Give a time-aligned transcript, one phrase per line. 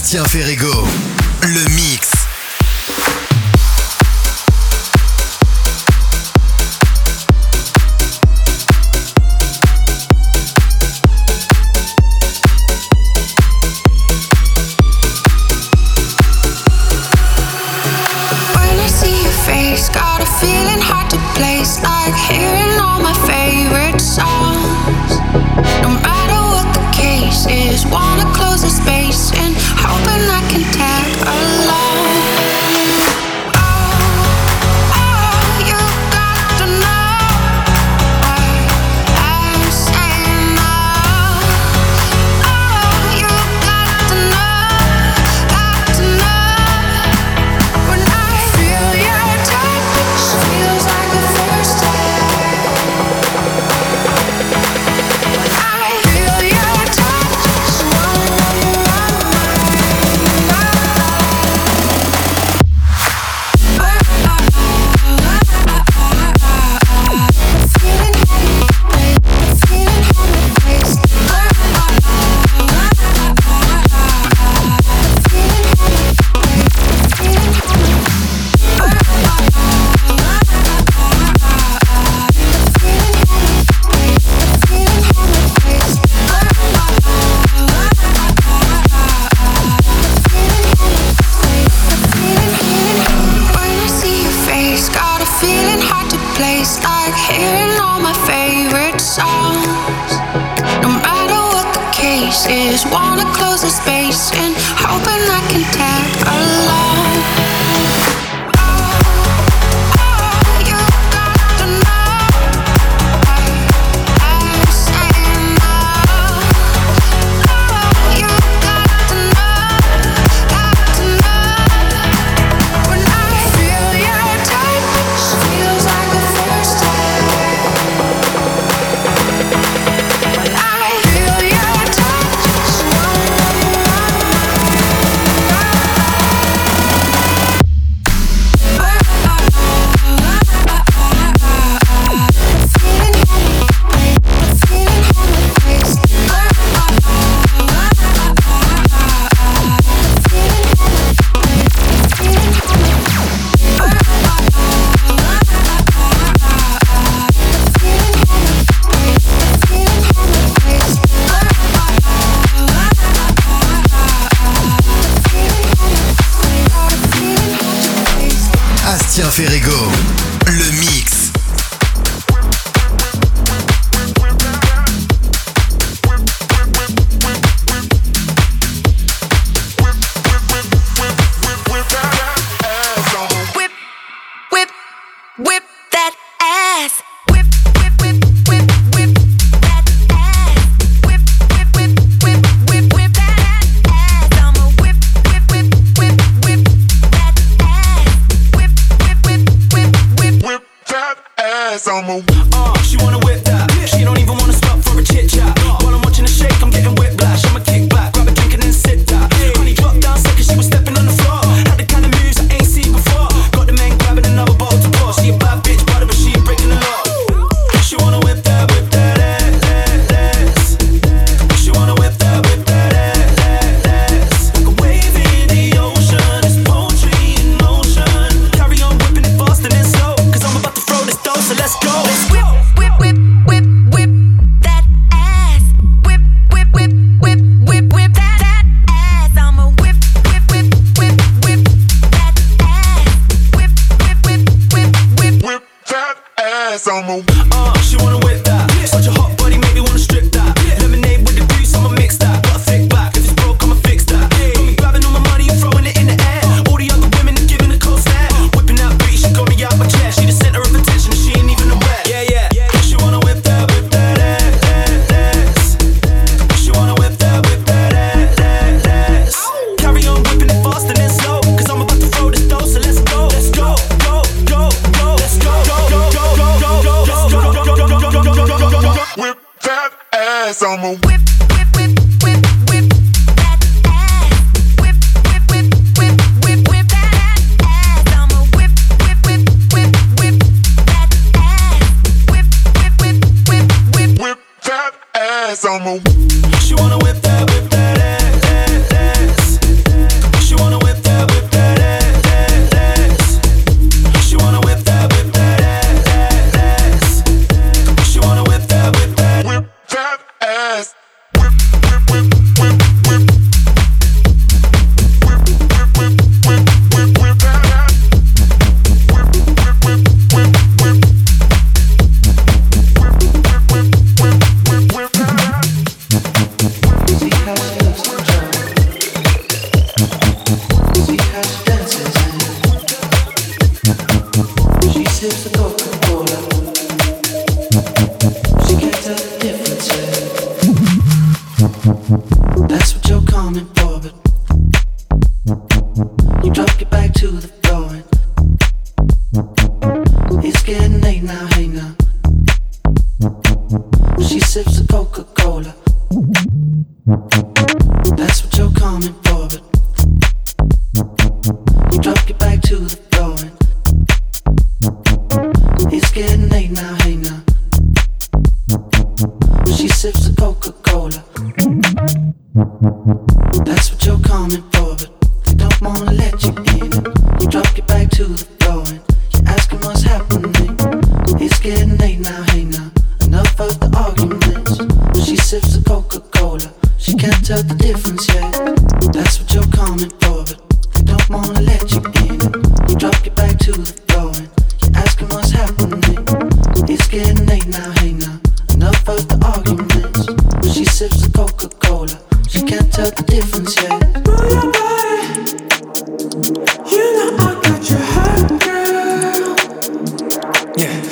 [0.00, 0.86] Bastien Ferrego,
[1.42, 2.09] le mix.
[102.30, 102.80] Ass on my.
[102.80, 103.34] She wanna whip
[105.30, 107.49] I can that ass.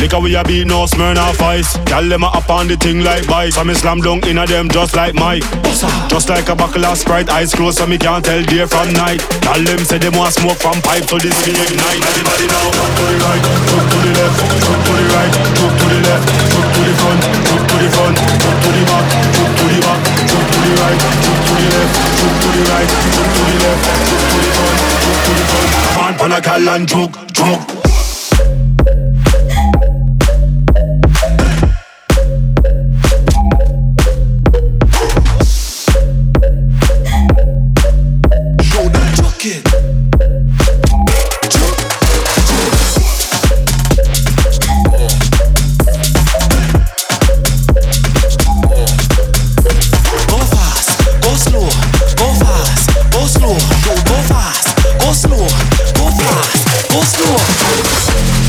[0.00, 1.76] Liquor we a beat, no Smirnoff Ice.
[1.84, 3.54] Gyal them a up on the thing like bice.
[3.54, 5.44] So me slam dunk inna them just like Mike.
[6.08, 9.20] Just like a buckle of Sprite, eyes closed so me can't tell day from night.
[9.44, 12.00] Gyal them say them want smoke from pipe, so this me ignite.
[12.00, 15.74] Everybody now, jump to the right, jump to the left, jump to the right, jump
[15.76, 19.04] to the left, jump to the front, jump to the front, jump to the back,
[19.36, 20.00] jump to the back,
[20.32, 23.56] jump to the right, jump to the left, jump to the right, jump to the
[23.60, 25.68] left, jump to the front, jump to the front.
[25.92, 27.79] Man, pan a gal and juke, juke.
[55.40, 57.36] Go fast, go slow.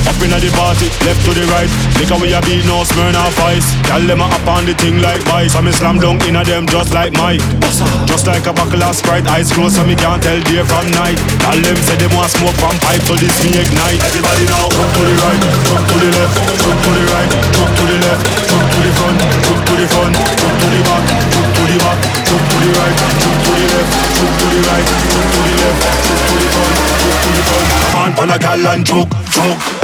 [0.10, 1.70] Up inna the party, left to the right.
[2.02, 3.70] Liquor we a beat, no Smirnoff Ice.
[3.86, 5.54] Gyal them a up on the thing like bice.
[5.54, 7.40] So me slam dunk inna them just like Mike.
[8.10, 11.16] Just like a buckle of Sprite, eyes closed so me can't tell day from night.
[11.46, 14.02] Gyal them say them want smoke from pipe, so this me ignite.
[14.02, 17.72] Everybody now, jump to the right, jump to the left, jump to the right, jump
[17.72, 19.18] to the left, jump to the front,
[19.48, 22.70] jump to the front, jump to the back, jump to the back, jump to the
[22.74, 24.00] right, jump to the left,
[24.51, 26.75] the right, to the left, to the front,
[27.24, 28.15] to the front.
[28.15, 29.81] Pan a gal and choke, choke.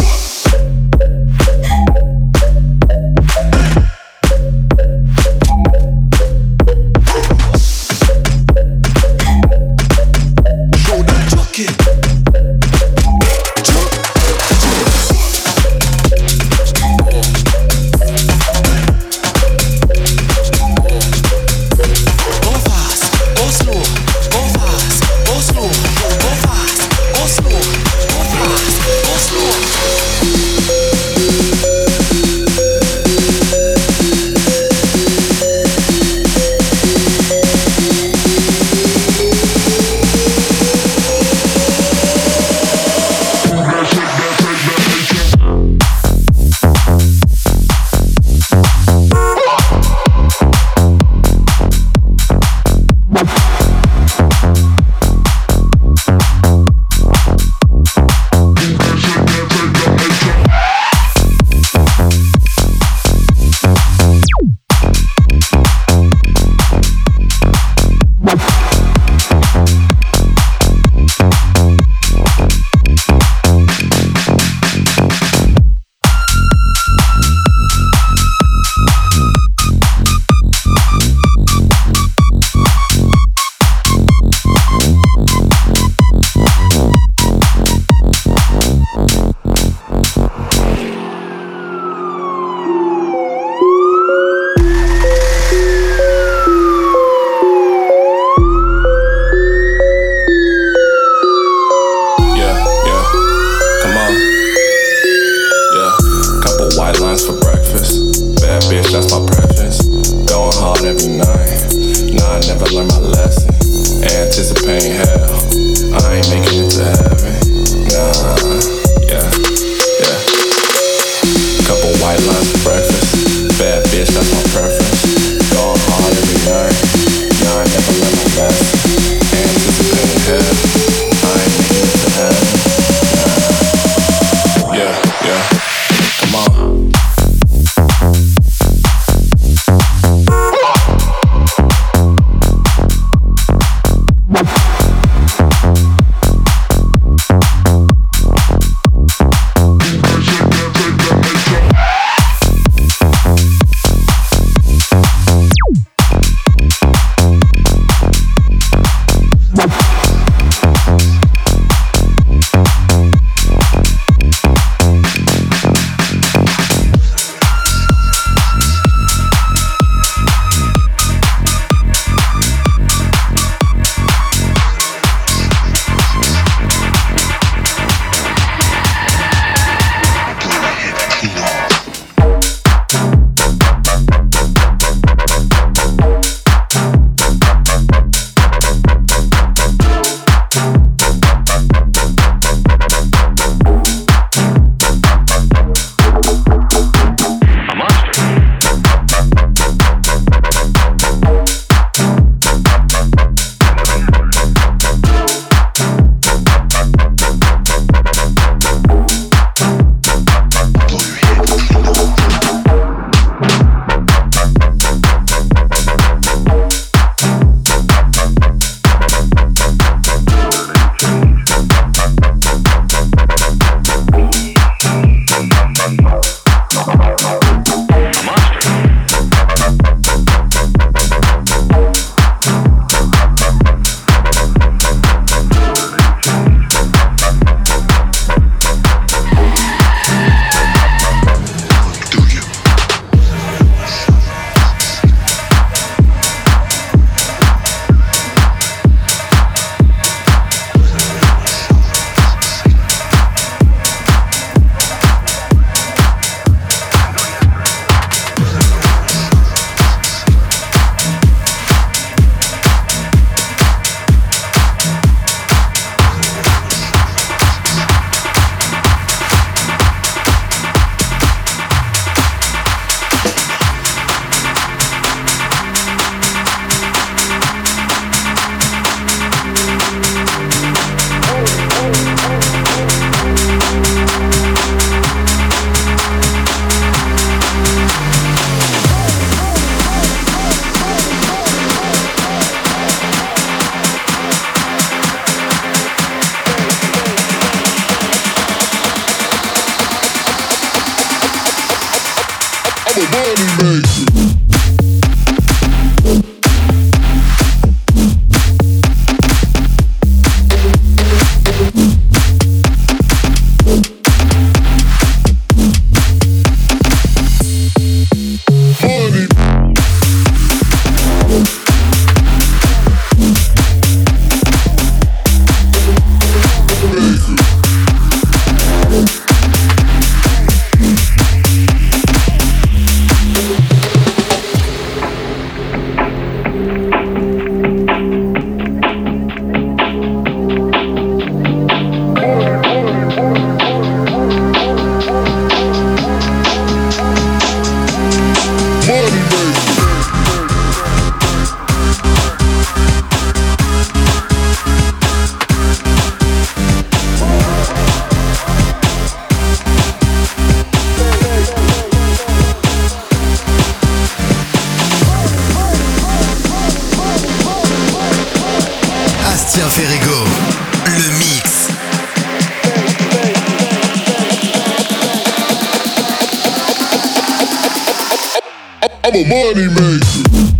[379.07, 380.56] I'm a money maker.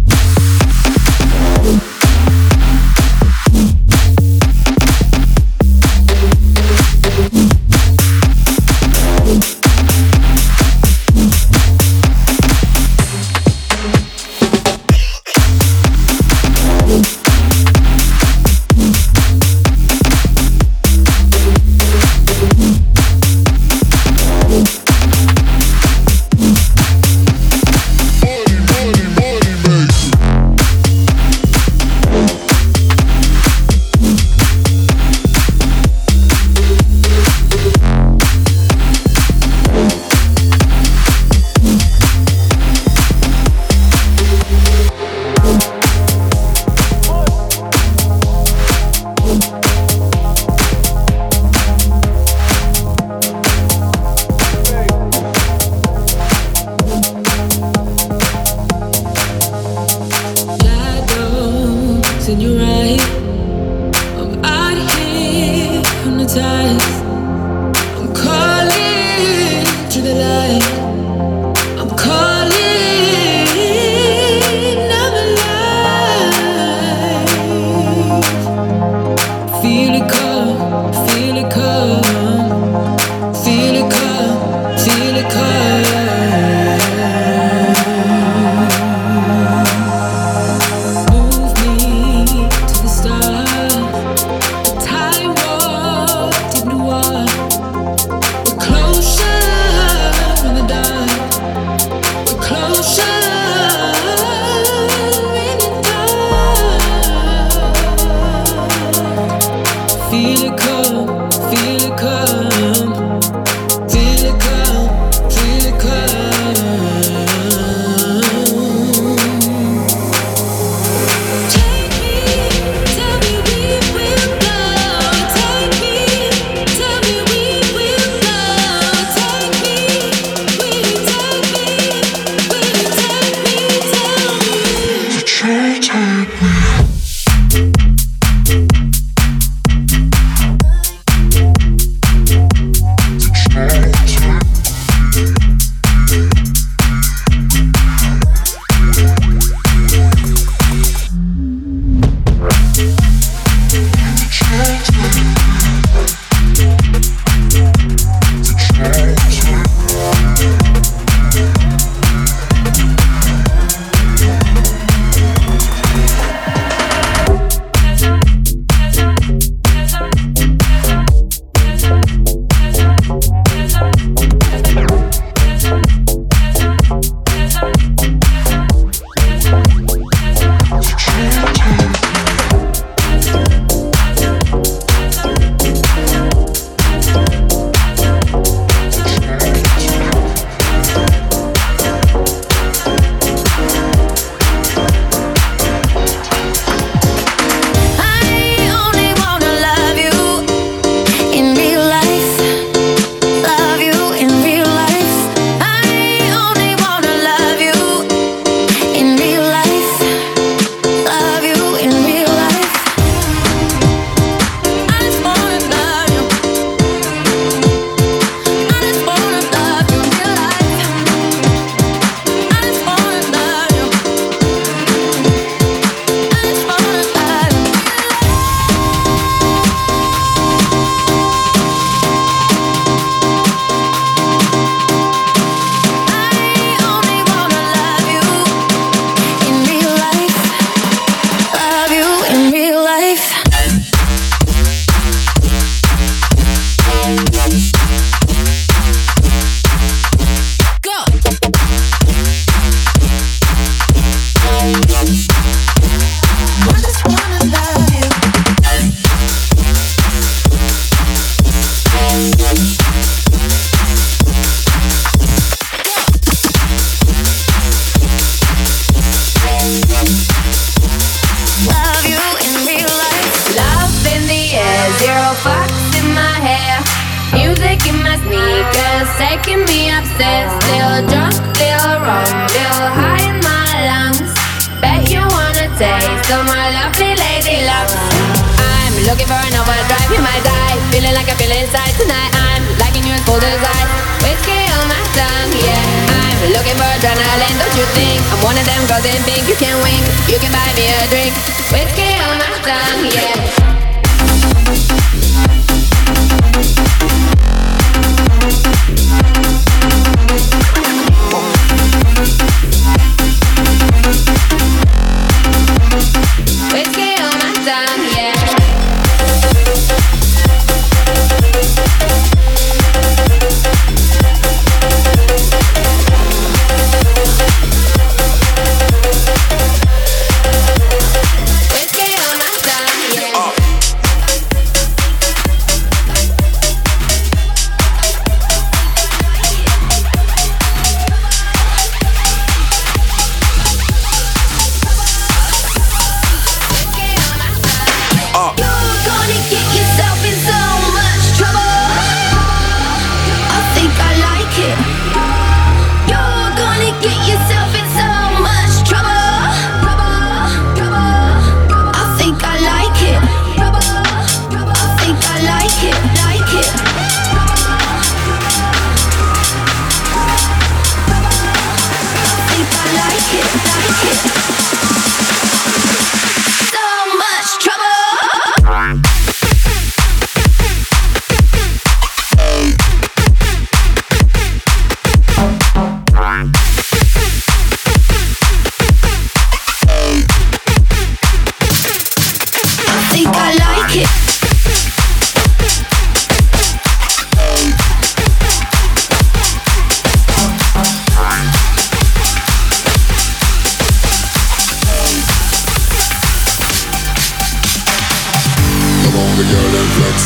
[409.18, 410.18] wanna go and flex.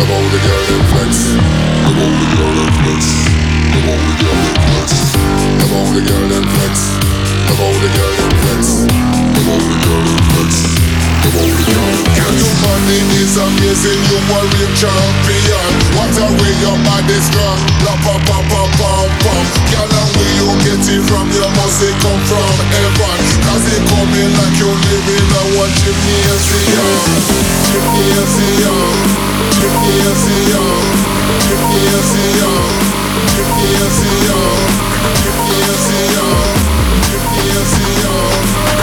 [0.00, 1.12] And flex.
[1.84, 3.02] I'm on the girl and flex.
[3.76, 4.90] I'm on the girl and flex.
[5.60, 6.80] I wanna go and flex.
[7.44, 8.66] I wanna go and flex.
[8.80, 10.83] I wanna go and flex.
[11.24, 17.96] Your money is amazing, you are real champion What a way your body strong La
[18.04, 19.40] pa pa pa pam pam
[19.72, 19.88] Girl,
[20.36, 25.08] you get it from your must come from heaven Cause it coming like you live
[25.16, 26.92] in a one gymnasium
[27.72, 28.84] Gymnasium
[29.64, 30.84] Gymnasium
[31.40, 32.68] Gymnasium
[33.32, 34.52] Gymnasium Gymnasium
[35.24, 36.36] Gymnasium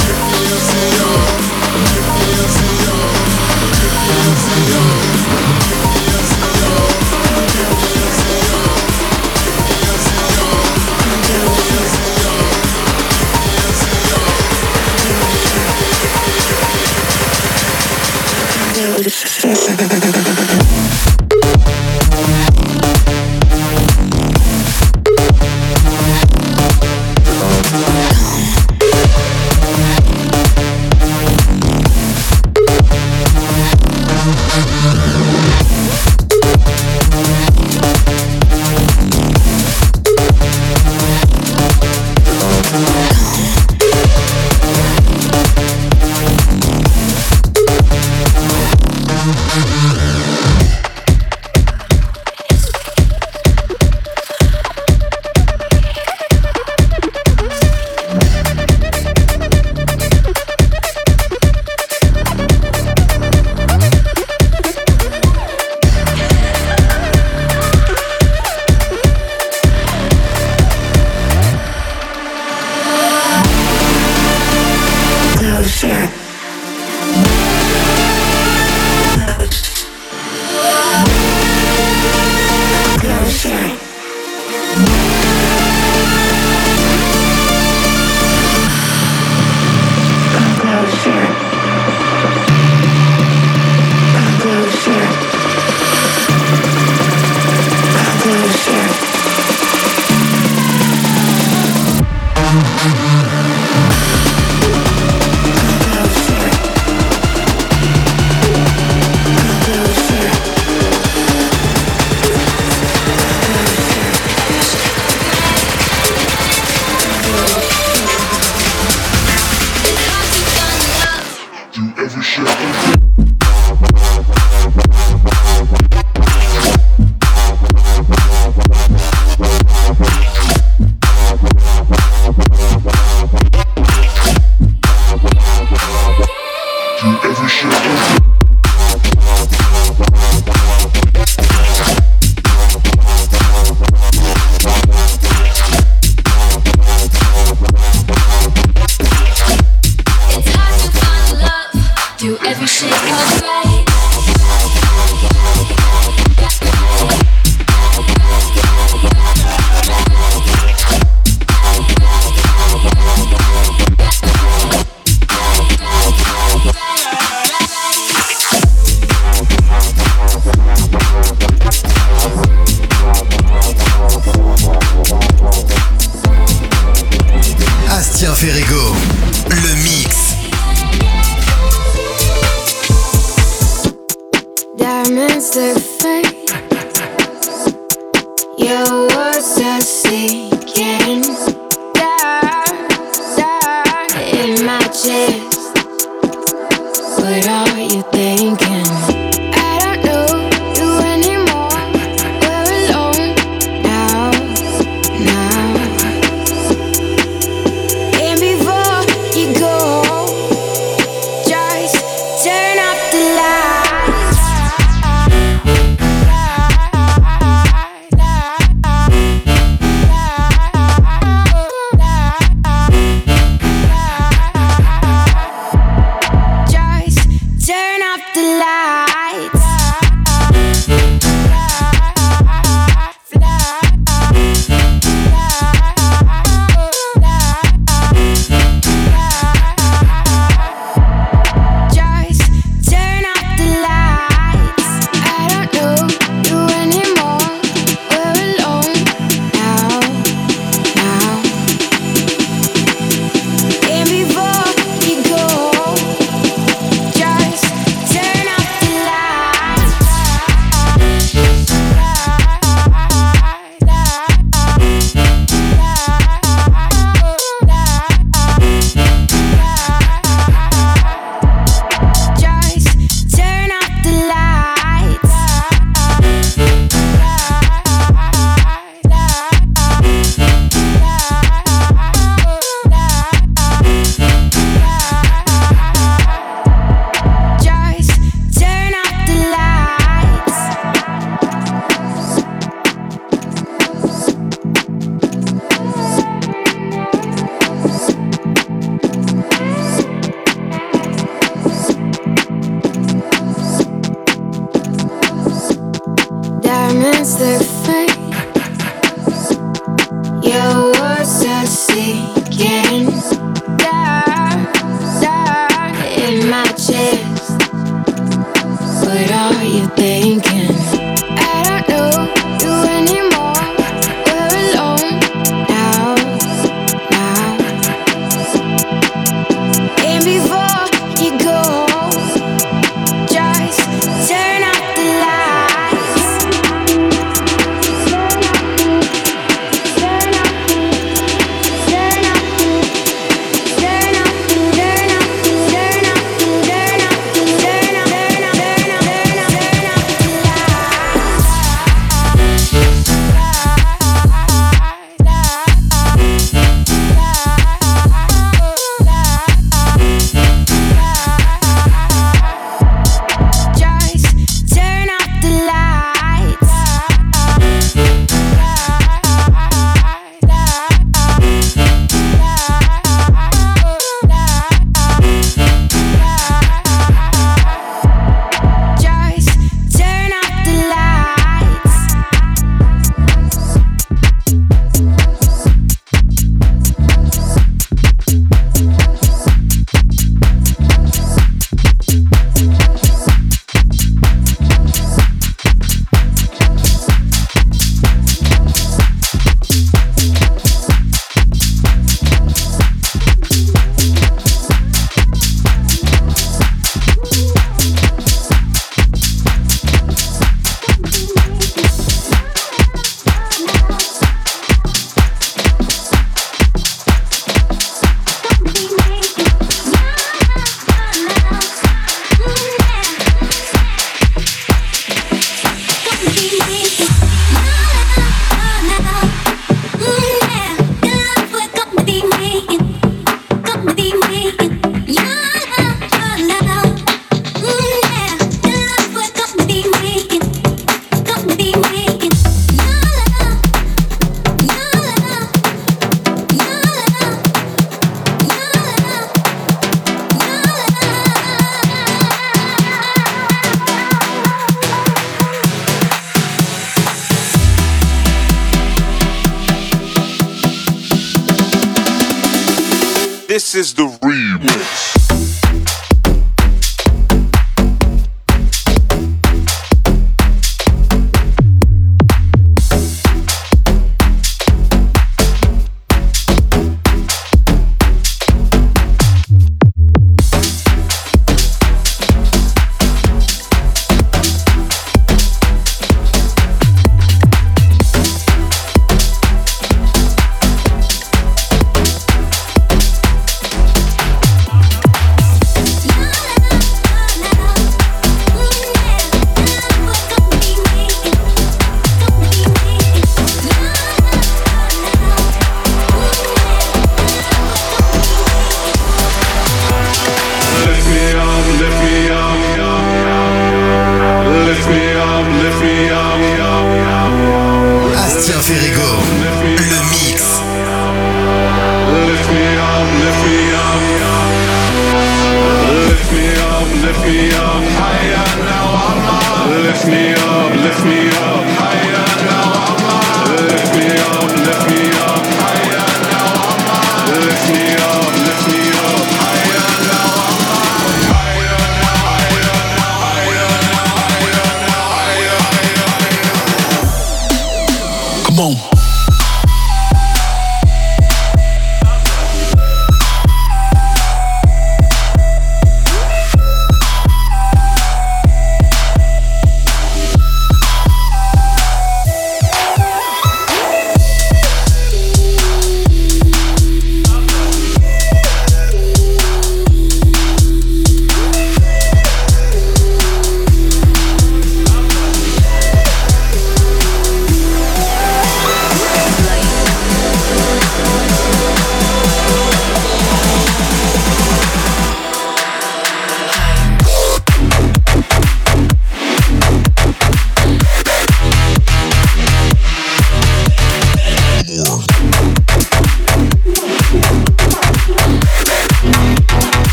[0.00, 1.61] Gymnasium
[4.54, 5.51] Thank you.